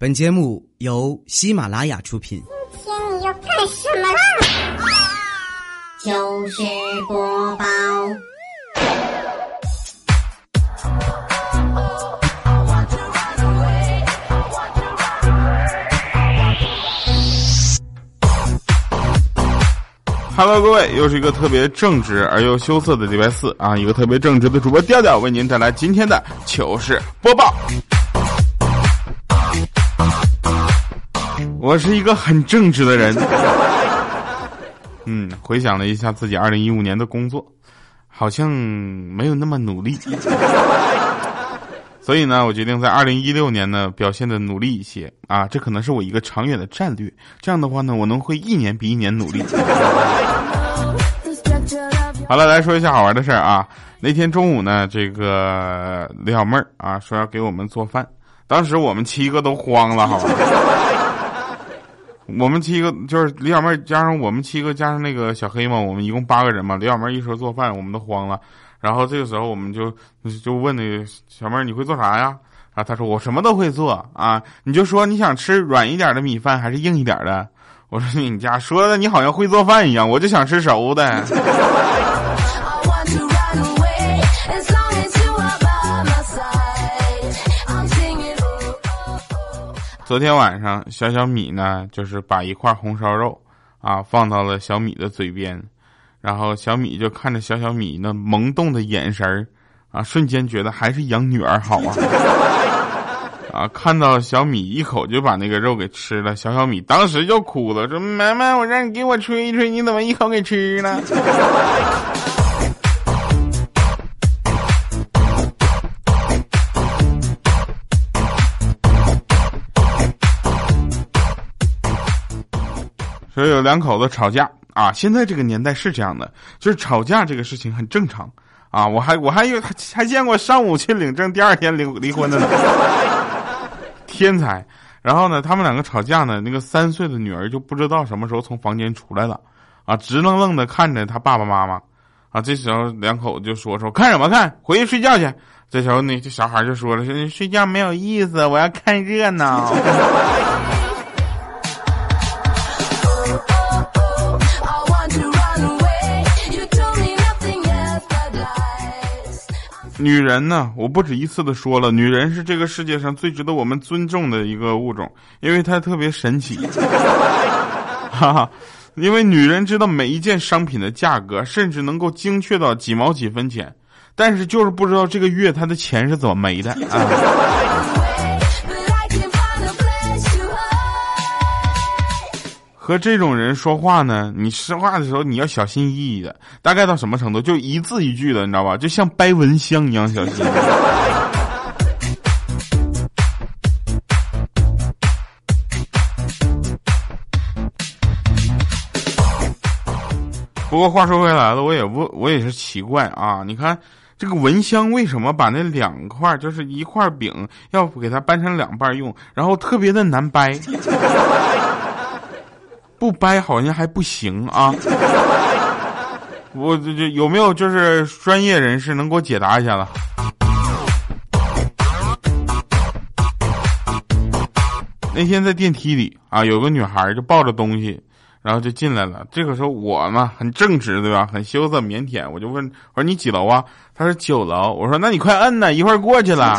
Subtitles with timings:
[0.00, 2.40] 本节目由喜马拉雅出品。
[2.70, 4.20] 今天你要干什么啦？
[5.98, 6.62] 糗事
[7.08, 7.64] 播报。
[20.36, 23.76] Hello，各位，又是一个特别正直而又羞涩的礼拜四啊！
[23.76, 27.52] 一个特别正直的主播调调为您带来今天的糗事播报。
[31.68, 33.14] 我是一个很正直的人。
[35.04, 37.44] 嗯，回想了一下自己二零一五年的工作，
[38.06, 39.94] 好像没有那么努力。
[42.00, 47.12] 所以呢，我决定在二零一六年呢表现的努力一些啊，这可能是我一个长远的战略。
[47.38, 49.44] 这样的话呢，我能会一年比一年努力。
[52.26, 53.68] 好了，来说一下好玩的事儿啊。
[54.00, 58.08] 那天中午呢，这个李小妹儿啊说要给我们做饭，
[58.46, 60.30] 当时我们七个都慌了，好吧？
[62.36, 66.76] 我们七个就是李小妹加上我们七个加上那个小黑嘛，我们一共八个人嘛。
[66.76, 68.38] 李小妹一说做饭，我们都慌了。
[68.80, 69.90] 然后这个时候我们就
[70.44, 72.36] 就问那个小妹儿你会做啥呀？
[72.74, 77.48] 啊，她说我什么都会做啊，你就说你想吃软一点的米饭还是硬一点的？
[77.88, 81.24] 我说你家说的你好像会做饭一样，我就想吃熟的。
[90.08, 93.38] 昨天晚上小小米呢，就是把一块红烧肉
[93.78, 95.62] 啊放到了小米的嘴边，
[96.22, 99.46] 然后小米就看着小小米那萌动的眼神儿
[99.92, 101.94] 啊，瞬间觉得还是养女儿好啊！
[103.52, 110.98] 啊，看到小米一口就把那个肉给吃了，小小米当时就哭了，说：“妈妈，我让你给我吹一吹，你怎么一口给吃了？”
[123.38, 128.28] 所以有两口子吵架啊，现在这个年代是这样的，就是吵架这个事情很正常
[128.68, 128.84] 啊。
[128.84, 129.62] 我还我还有
[129.94, 132.48] 还见过上午去领证，第二天离离婚的呢，
[134.08, 134.66] 天才。
[135.02, 139.38] 然后呢，他们两个吵架呢，那个三岁的女儿就不知道什么时候从房间出来了，
[139.84, 141.80] 啊，直愣愣的看着他爸爸妈妈，
[142.30, 145.32] 啊，这时候两口子就说说看什么看，回去睡觉去。
[145.70, 149.72] 这时候那这小孩就说了，睡觉没有意思，我要看热闹。
[160.00, 165.10] 女人呢，我不止一次的说了，女人是这个世界上最值得我们尊重的一个物种，
[165.40, 166.56] 因为她特别神奇。
[168.10, 168.50] 哈哈，
[168.94, 173.74] 因为女人知道每一件商品的价格，甚至能够精确到几毛几分钱，
[174.14, 177.97] 但是就是不知道这个月她的钱是怎么没的啊。
[182.88, 187.38] 和这种人说话呢，你说话的时候你要小心翼翼的，大概到什么程度？
[187.38, 188.78] 就一字一句的，你知道吧？
[188.78, 190.42] 就像掰蚊香一样小心。
[200.70, 203.42] 不过话说回来了，我也不，我也是奇怪啊！
[203.46, 203.78] 你看
[204.16, 210.58] 这个蚊香为什么把那两块，就是一块饼，要给它掰成两半用，然后特别的难掰。
[212.98, 214.74] 不掰好像还不行啊！
[216.54, 219.86] 我这这有没有就是专业人士能给我解答一下子？
[225.14, 228.00] 那天在电梯里啊，有个女孩就抱着东西，
[228.42, 229.26] 然后就进来了。
[229.30, 231.28] 这个时候我嘛很正直对吧？
[231.32, 233.64] 很羞涩腼腆，我就问我说你几楼啊？
[233.94, 234.72] 她说九楼。
[234.72, 236.56] 我说那你快摁呐，一会儿过去了。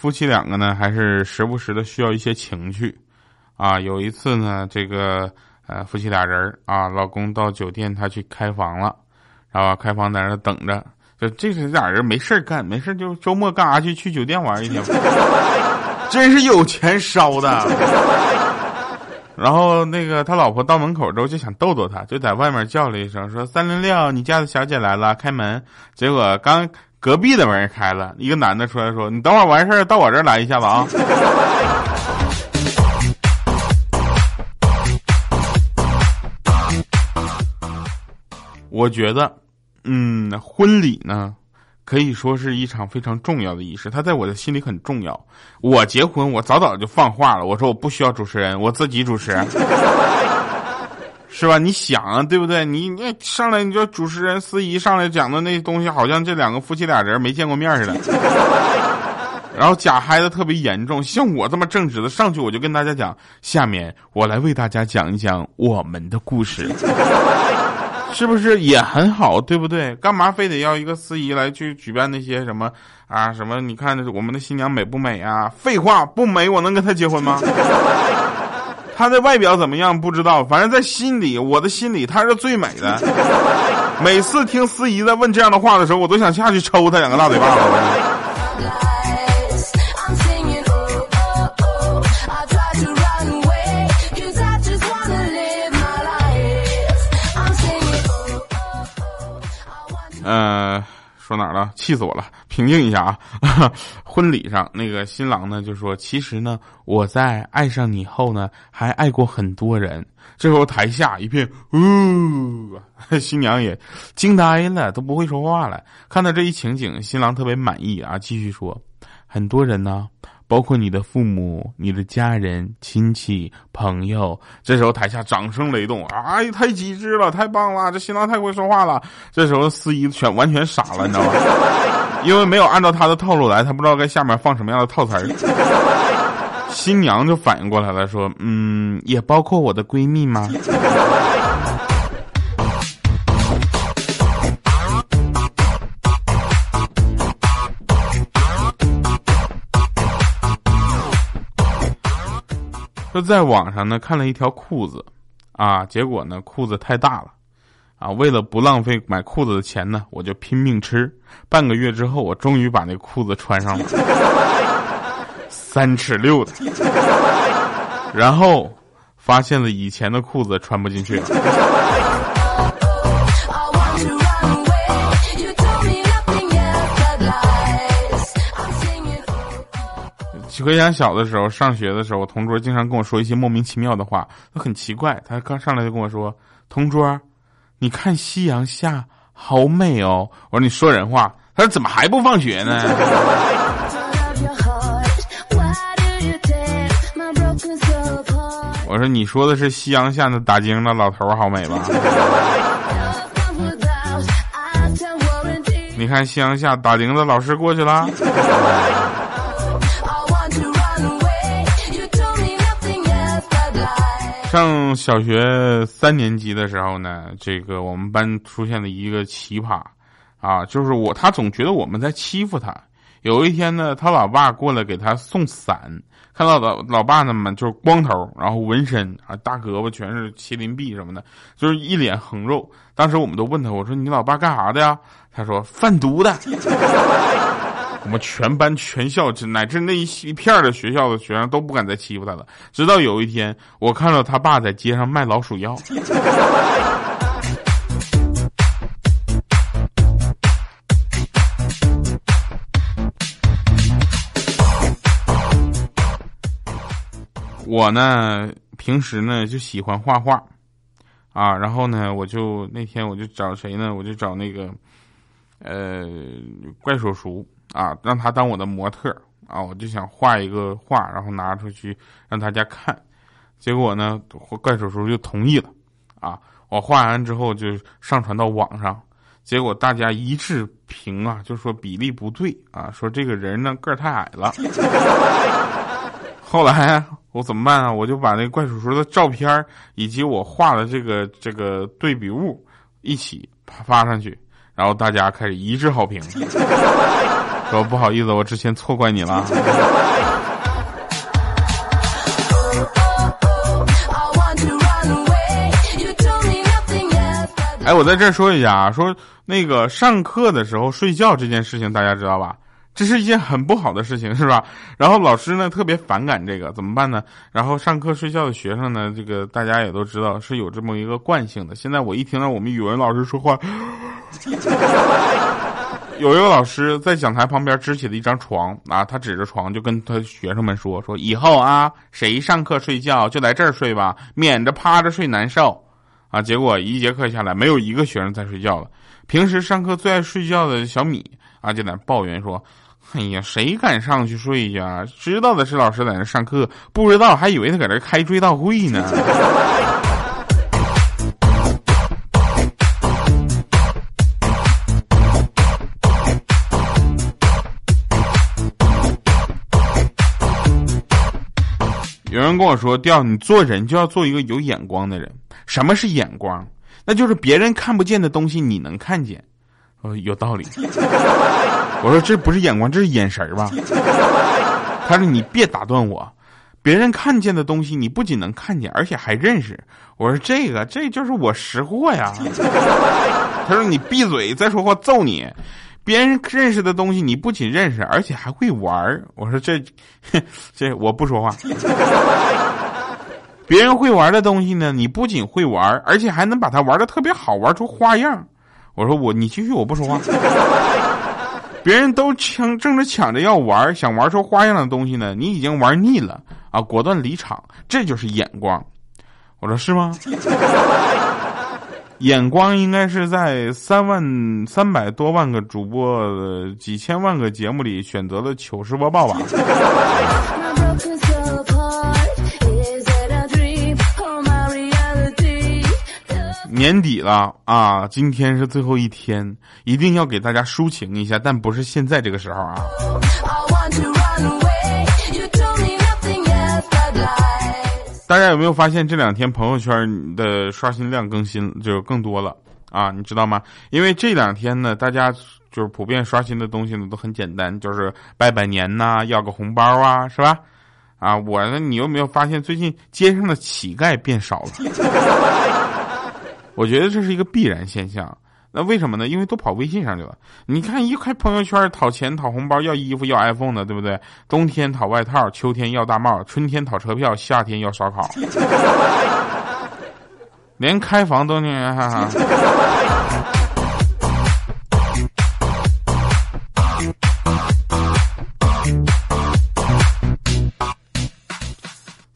[0.00, 2.98] 夫妻两个呢，还是时不时的需要一些情趣，
[3.58, 5.30] 啊，有一次呢，这个
[5.66, 8.96] 呃，夫妻俩人啊，老公到酒店他去开房了，
[9.52, 10.82] 然后开房在那等着，
[11.20, 13.94] 就这是俩人没事干，没事就周末干啥去？
[13.94, 14.82] 去酒店玩一天，
[16.08, 17.68] 真是有钱烧的。
[19.36, 25.62] 然后那个他老婆到门口之后就想逗逗他，就在外面叫了一声，说三零六，你家的小姐来了，开门。
[25.94, 26.66] 结果刚。
[27.00, 30.86] 隔壁的门开了，一个男的出来说：“你等会儿完事儿到我这儿来一下子啊。”
[38.68, 39.34] 我觉得，
[39.84, 41.34] 嗯，婚礼呢，
[41.86, 45.24] 可以说是一场非常重要的仪式，它在我的心里很重要。
[45.62, 49.32] 我结婚，我早早就放话了，我说我不需要主持人，我自己主持。
[51.40, 51.56] 是吧？
[51.56, 52.66] 你想啊，对不对？
[52.66, 57.96] 你你上来，你就主持人司仪上来讲的那东西，好像这两个夫妻俩人没见过面似的，
[59.56, 61.02] 然后假嗨的特别严重。
[61.02, 66.70] 像我这么正直的上去，我就跟大家讲，下面我来为大家讲一讲我们的故事，
[68.12, 69.40] 是不是也很好？
[69.40, 69.96] 对不对？
[69.96, 72.70] 干嘛非得要一个司仪来去举办那些什么
[73.06, 73.62] 啊什么？
[73.62, 75.50] 你看我们的新娘美不美啊？
[75.56, 77.40] 废话，不美我能跟她结婚吗？
[79.00, 83.00] 她的外表怎么样不知道，反正在心里，我的心里她是最美的。
[84.04, 87.60] 每次听司仪在问这样的话的时候，我都想下去抽他两个大嘴巴子。
[101.30, 101.70] 说哪儿了？
[101.76, 102.24] 气死我了！
[102.48, 103.16] 平静一下啊！
[104.04, 110.04] 婚礼上，那个新郎呢就说：“其实呢，我在爱上你后呢，还爱过很多人。”
[110.36, 112.80] 这时候台下一片呜，
[113.20, 113.78] 新娘也
[114.16, 115.80] 惊呆了，都不会说话了。
[116.08, 118.76] 看到这一情景，新郎特别满意啊，继续说
[119.28, 120.08] ：“很多人呢。”
[120.50, 129.00] 包括你的父母、你的家人、亲戚、朋友，这时候台下掌声雷动，哎，太机智了，太棒了，这新郎太会说话了。
[129.30, 131.30] 这时候司仪全完全傻了，你知道吗？
[132.24, 135.22] 因为没有按照他的套路来，他不知道该下面放什么样的套词儿。
[136.70, 140.48] 新娘就反应过来了，说：“嗯，也包括我的闺蜜吗？”
[153.12, 155.04] 说在网上呢看了一条裤子，
[155.52, 157.32] 啊，结果呢裤子太大了，
[157.98, 161.12] 啊，为了不浪费买裤子的钱呢，我就拼命吃。
[161.48, 163.84] 半个月之后，我终于把那裤子穿上了，
[165.48, 166.52] 三尺六的，
[168.14, 168.72] 然后
[169.16, 171.26] 发现了以前的裤子穿不进去了。
[180.62, 185.20] 回想小的时候，上学的时候，我同桌经常跟我说一些莫名其妙的话，都很奇怪。
[185.26, 186.34] 他刚上来就跟我说
[186.68, 187.18] ：“同桌，
[187.78, 192.82] 你看夕阳下好美哦。”我说：“你说人话。”他说：“怎么还不放学呢？”
[198.86, 201.78] 我说：“你说的是夕阳下的打更的老头好美吧？”
[205.96, 208.08] 你看夕阳下打铃的老师过去了。
[214.50, 219.80] 上小学三年级的时候呢，这个我们班出现了一个奇葩，
[220.40, 222.74] 啊，就是我他总觉得我们在欺负他。
[223.22, 226.02] 有一天呢，他老爸过来给他送伞，
[226.34, 231.24] 看到老老爸呢嘛，就是光头，然后纹身啊，大胳膊全是麒麟臂什么的，
[231.54, 232.68] 就是一脸横肉。
[232.96, 234.98] 当时我们都问他，我说你老爸干啥的呀？
[235.32, 236.36] 他说贩毒的。
[238.02, 242.46] 我们全班全校乃至那一一片的学校的学生都不敢再欺负他了。
[242.72, 245.76] 直到有一天，我看到他爸在街上卖老鼠药。
[257.66, 260.42] 我呢，平时呢就喜欢画画，
[261.32, 263.94] 啊，然后呢，我就那天我就找谁呢？
[263.94, 264.68] 我就找那个，
[265.60, 266.04] 呃，
[266.82, 267.46] 怪叔叔。
[267.72, 269.14] 啊，让他当我的模特
[269.46, 269.60] 啊！
[269.62, 271.96] 我就想画一个画，然后拿出去
[272.28, 272.96] 让大家看。
[273.58, 274.20] 结果呢，
[274.62, 275.68] 怪叔叔就同意了。
[276.20, 277.66] 啊，我画完之后就
[278.00, 279.00] 上传到网上，
[279.42, 284.52] 结果大家一致评啊，就说比例不对啊，说这个人呢个儿太矮了。
[286.42, 287.92] 后来我怎么办啊？
[287.92, 292.64] 我就把那怪叔叔的照片以及我画的这个这个对比物
[293.02, 294.36] 一起发上去，
[294.74, 296.20] 然后大家开始一致好评。
[297.70, 299.44] 说不好意思，我之前错怪你了。
[307.86, 312.54] 哎，我在这说一下啊，说那个上课的时候睡觉这件事情，大家知道吧？
[312.94, 314.62] 这是一件很不好的事情，是吧？
[314.98, 317.22] 然后老师呢特别反感这个，怎么办呢？
[317.50, 321.74] 然后上课睡觉的学生呢，这个大家也都知道是有这么一个惯性的。
[321.74, 323.58] 现在我一听到我们语文老师说话。
[326.20, 335.82] 有一个老师在讲台旁边支起了一张床啊，他指着床就跟他学生们说：“说以后啊，谁上课睡觉就来这儿睡吧，免着趴着睡难受。”
[336.28, 338.86] 啊，结果一节课下来，没有一个学生在睡觉了。
[339.26, 341.24] 平时上课最爱睡觉的小米
[341.62, 342.62] 啊，就在抱怨说
[343.12, 345.02] ：“哎呀，谁敢上去睡呀？
[345.18, 349.02] 知道的是老师在那上课，不知道还以为他搁这开追悼会呢。”
[362.38, 365.30] 人跟我说：“调，你做人就要做一个有眼光的人。
[365.66, 366.66] 什么是眼光？
[367.04, 369.42] 那就是别人看不见的东西你能看见。”
[370.02, 370.66] 哦，有道理。
[372.02, 373.70] 我说这不是眼光，这是眼神吧？
[375.06, 376.26] 他说你别打断我，
[376.80, 379.78] 别人看见的东西你不仅能看见，而且还认识。
[380.16, 382.32] 我说这个这就是我识货呀。
[383.68, 385.46] 他说你闭嘴，再说话揍你。
[386.02, 389.82] 别人认识的东西你不仅认识，而且还会玩我说这
[390.74, 391.54] 这我不说话。
[393.66, 398.44] 别人会玩的东西呢，你不仅会玩，而且还能把它玩的特别好，玩出花样。
[398.94, 400.20] 我说我你继续，我不说话。
[401.84, 406.40] 别人都抢争着抢着要玩，想玩出花样的东西呢，你已经玩腻了
[406.70, 408.84] 啊，果断离场，这就是眼光。
[409.60, 410.12] 我说是吗？
[412.20, 414.22] 眼光应该是在三万
[414.66, 416.22] 三百多万个主播、
[416.78, 419.38] 几千万个节目里选择了糗事播报吧。
[426.68, 432.80] 年底了啊，今天是最后一天，一定要给大家抒情一下，但不是现在这个时候啊。
[438.30, 442.56] 大家有没有发现这两天朋友圈的刷新量更新就更多了
[442.88, 443.10] 啊？
[443.10, 443.60] 你知道吗？
[443.90, 445.32] 因为这两天呢，大家
[445.72, 450.56] 就是普遍刷新的东西呢都很简单，就是拜拜年呐，要个红包啊，是吧？
[451.18, 454.70] 啊，我呢，你有没有发现最近街上的乞丐变少了？
[456.76, 458.38] 我觉得这是一个必然现象，
[458.72, 459.26] 那为什么呢？
[459.26, 460.38] 因为都跑微信上去了。
[460.64, 464.16] 你看，一开朋友圈讨钱、讨红包、要衣服、要 iPhone 的，对不对？
[464.48, 468.30] 冬天讨外套，秋天要大帽，春天讨车票，夏天要烧烤，
[470.78, 472.28] 连开房都那哈哈。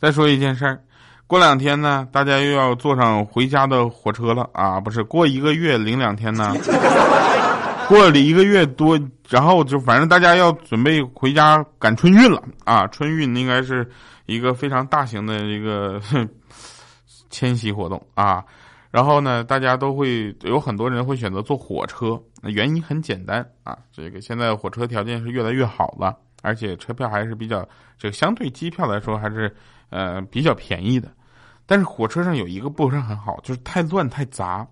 [0.00, 0.78] 再说一件事儿。
[1.26, 4.78] 过两天呢，大家又要坐上回家的火车了啊！
[4.78, 6.54] 不是过一个月零两天呢，
[7.88, 9.00] 过了一个月多，
[9.30, 12.86] 然后就反正大家要准备回家赶春运了啊！
[12.88, 13.90] 春运应该是
[14.26, 15.98] 一个非常大型的一个
[17.30, 18.44] 迁徙活动啊。
[18.90, 27.66] 然后呢，大家都会有很多人会选择坐火车，那原因很简单啊，这个现在火车条件是越来越好了，而且车票还是比较
[27.98, 29.52] 这个相对机票来说还是。
[29.90, 31.08] 呃，比较便宜的，
[31.66, 34.66] 但是火车上有一个不是很好，就是太乱太杂，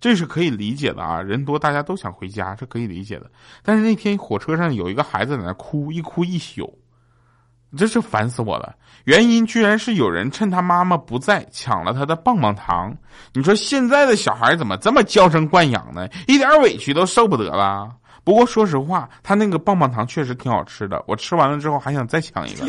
[0.00, 1.20] 这是可以理解的啊。
[1.20, 3.30] 人多，大家都想回家，这可以理解的。
[3.62, 6.78] 但是那天火车上有一个孩子在那哭，一哭一宿，
[7.76, 8.74] 这是烦死我了。
[9.04, 12.96] 原因居然是有人趁他妈妈不在抢了他的棒棒糖。
[13.32, 16.08] 你说现在的小孩怎么这么娇生惯养呢？
[16.28, 17.92] 一点委屈都受不得了。
[18.24, 22.64] 不过说实话，他那个棒棒糖确实挺好吃的，我吃完了之后还想再抢一个。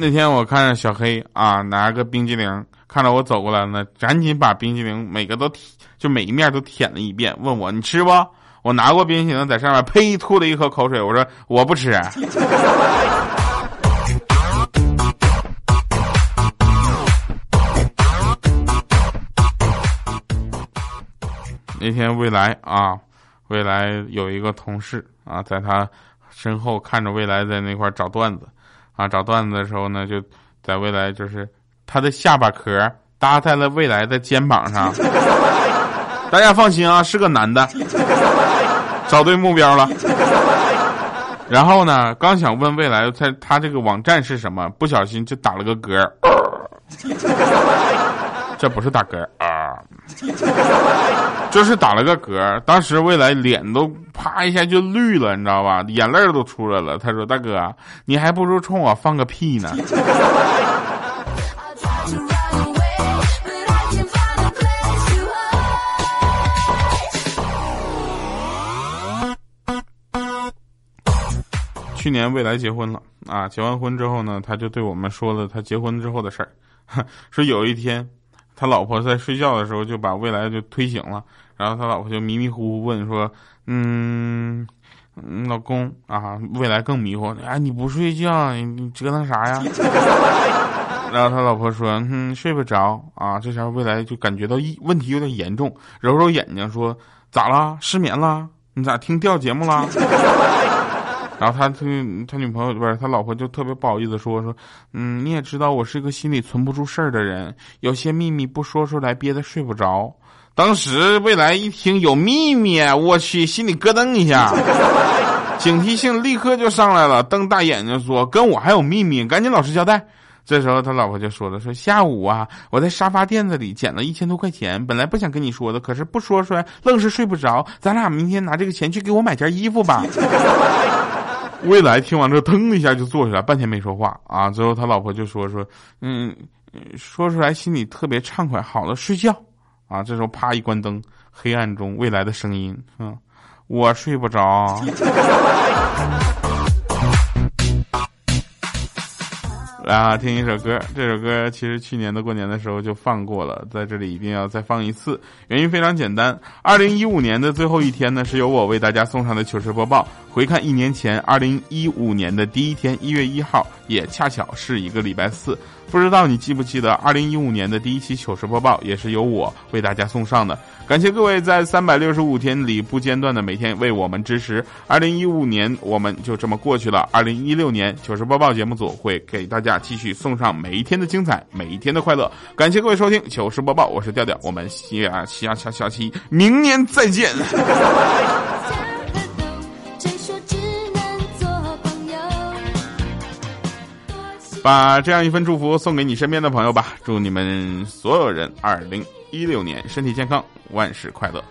[0.00, 5.62] 那天我看着小黑啊，拿个冰激凌，看着我走过来呢，赶紧把冰激凌每个都舔，
[5.98, 8.10] 就每一面都舔了一遍，问我你吃不？
[8.62, 11.90] 我拿过冰激凌在上面呸吐了一口口水，我说我不吃。
[21.78, 22.98] 那天未来啊，
[23.48, 25.86] 未来有一个同事啊，在他
[26.30, 28.48] 身后看着未来在那块找段子。
[29.00, 30.22] 啊，找段子的时候呢，就
[30.62, 31.48] 在未来，就是
[31.86, 32.78] 他的下巴壳
[33.18, 34.92] 搭在了未来的肩膀上。
[36.30, 37.66] 大家放心啊，是个男的，
[39.08, 39.88] 找对目标了。
[41.48, 46.06] 然后呢，刚想问未来他他这个网站是什么，不小心就打了个嗝。
[48.58, 49.80] 这不是打嗝啊，
[51.50, 52.60] 就是打了个嗝。
[52.60, 55.84] 当时未来脸都啪一下就绿了，你知道吧？
[55.88, 56.96] 眼泪都出来了。
[56.96, 59.74] 他说：“大哥，你还不如冲我放个屁呢。”
[71.96, 76.48] 去年未来结婚了啊，结完婚之后呢，他就对我们说了他结婚之后的事儿，
[77.30, 78.08] 说有一天。
[78.60, 81.24] 他老婆在睡觉的时候就把未来就推醒了，
[81.56, 83.32] 然后他老婆就迷迷糊糊问说
[83.66, 84.68] ：“嗯，
[85.48, 89.62] 老公啊，未来更迷糊，哎，你不睡觉，你折腾啥呀？”
[91.10, 96.94] 然后他老婆说：“嗯，睡不着啊。”这时候未来就感觉到一问题有点严重，揉揉眼睛说
[97.32, 97.78] ：“咋了？
[97.80, 98.46] 失眠了？
[98.74, 99.88] 你咋听调节目了？”
[101.40, 101.86] 然后他他
[102.28, 104.54] 他女朋友不是他老婆就特别不好意思说说，
[104.92, 110.14] 嗯，你也知道我是一个心里存不住事儿的人，有些秘密不说出来憋得睡不着。
[110.54, 114.52] 当时未来一听有秘密，我去，心里咯噔一下，
[115.56, 120.04] 警惕性立刻就上来了，瞪大眼睛说：“跟我还有秘密，赶紧老实交代。”
[120.44, 127.64] 这时候他老婆就说了：“说下午啊，我在沙发垫子里捡了一千多块钱，本来不想跟你说的，可是不说出来，愣是睡不着。
[127.78, 130.04] 咱俩明天拿这个钱去给我买件衣服吧。
[131.64, 134.50] ”未来听完之后，腾一下就坐起来，半天没说话啊。
[134.50, 135.64] 最后他老婆就说：“说
[136.00, 136.34] 嗯，
[136.96, 138.60] 说出来心里特别畅快。
[138.62, 139.34] 好了，睡觉。”
[139.88, 143.16] 啊，这时候啪一关灯，黑暗中未来的声音，嗯，
[143.66, 144.80] 我睡不着。
[149.82, 155.18] 来啊，听一首歌，这首歌其实去年的过年的时候就放过了，在这里一定要再放一次，
[155.48, 160.06] 原因非常简单，二零一五年的最后一天呢，是由我为大家送上的糗事播报。
[160.30, 165.58] 回看一年前，二零一五年的第一天，一月一号，也恰巧是一个礼拜四。
[165.90, 170.58] 不知道你记不记得，二零一五年的第一期糗事播报也是由我为大家送上的。
[170.86, 174.64] 感谢各位在三百六十五天里不间断的每天为我们支持。
[174.86, 182.30] 二零一五年我们就这么过去了，二零一六年糗事播报节目组会给大家继续送上每一天的精彩，每一天的快乐。
[182.56, 187.30] 感谢各位收听糗事播报，我是调调，我们下下下下期明年再见。
[194.62, 201.42] 把这样一份祝福送给你身边的朋友吧，祝你们所有人二零一六年身体健康，万事快乐。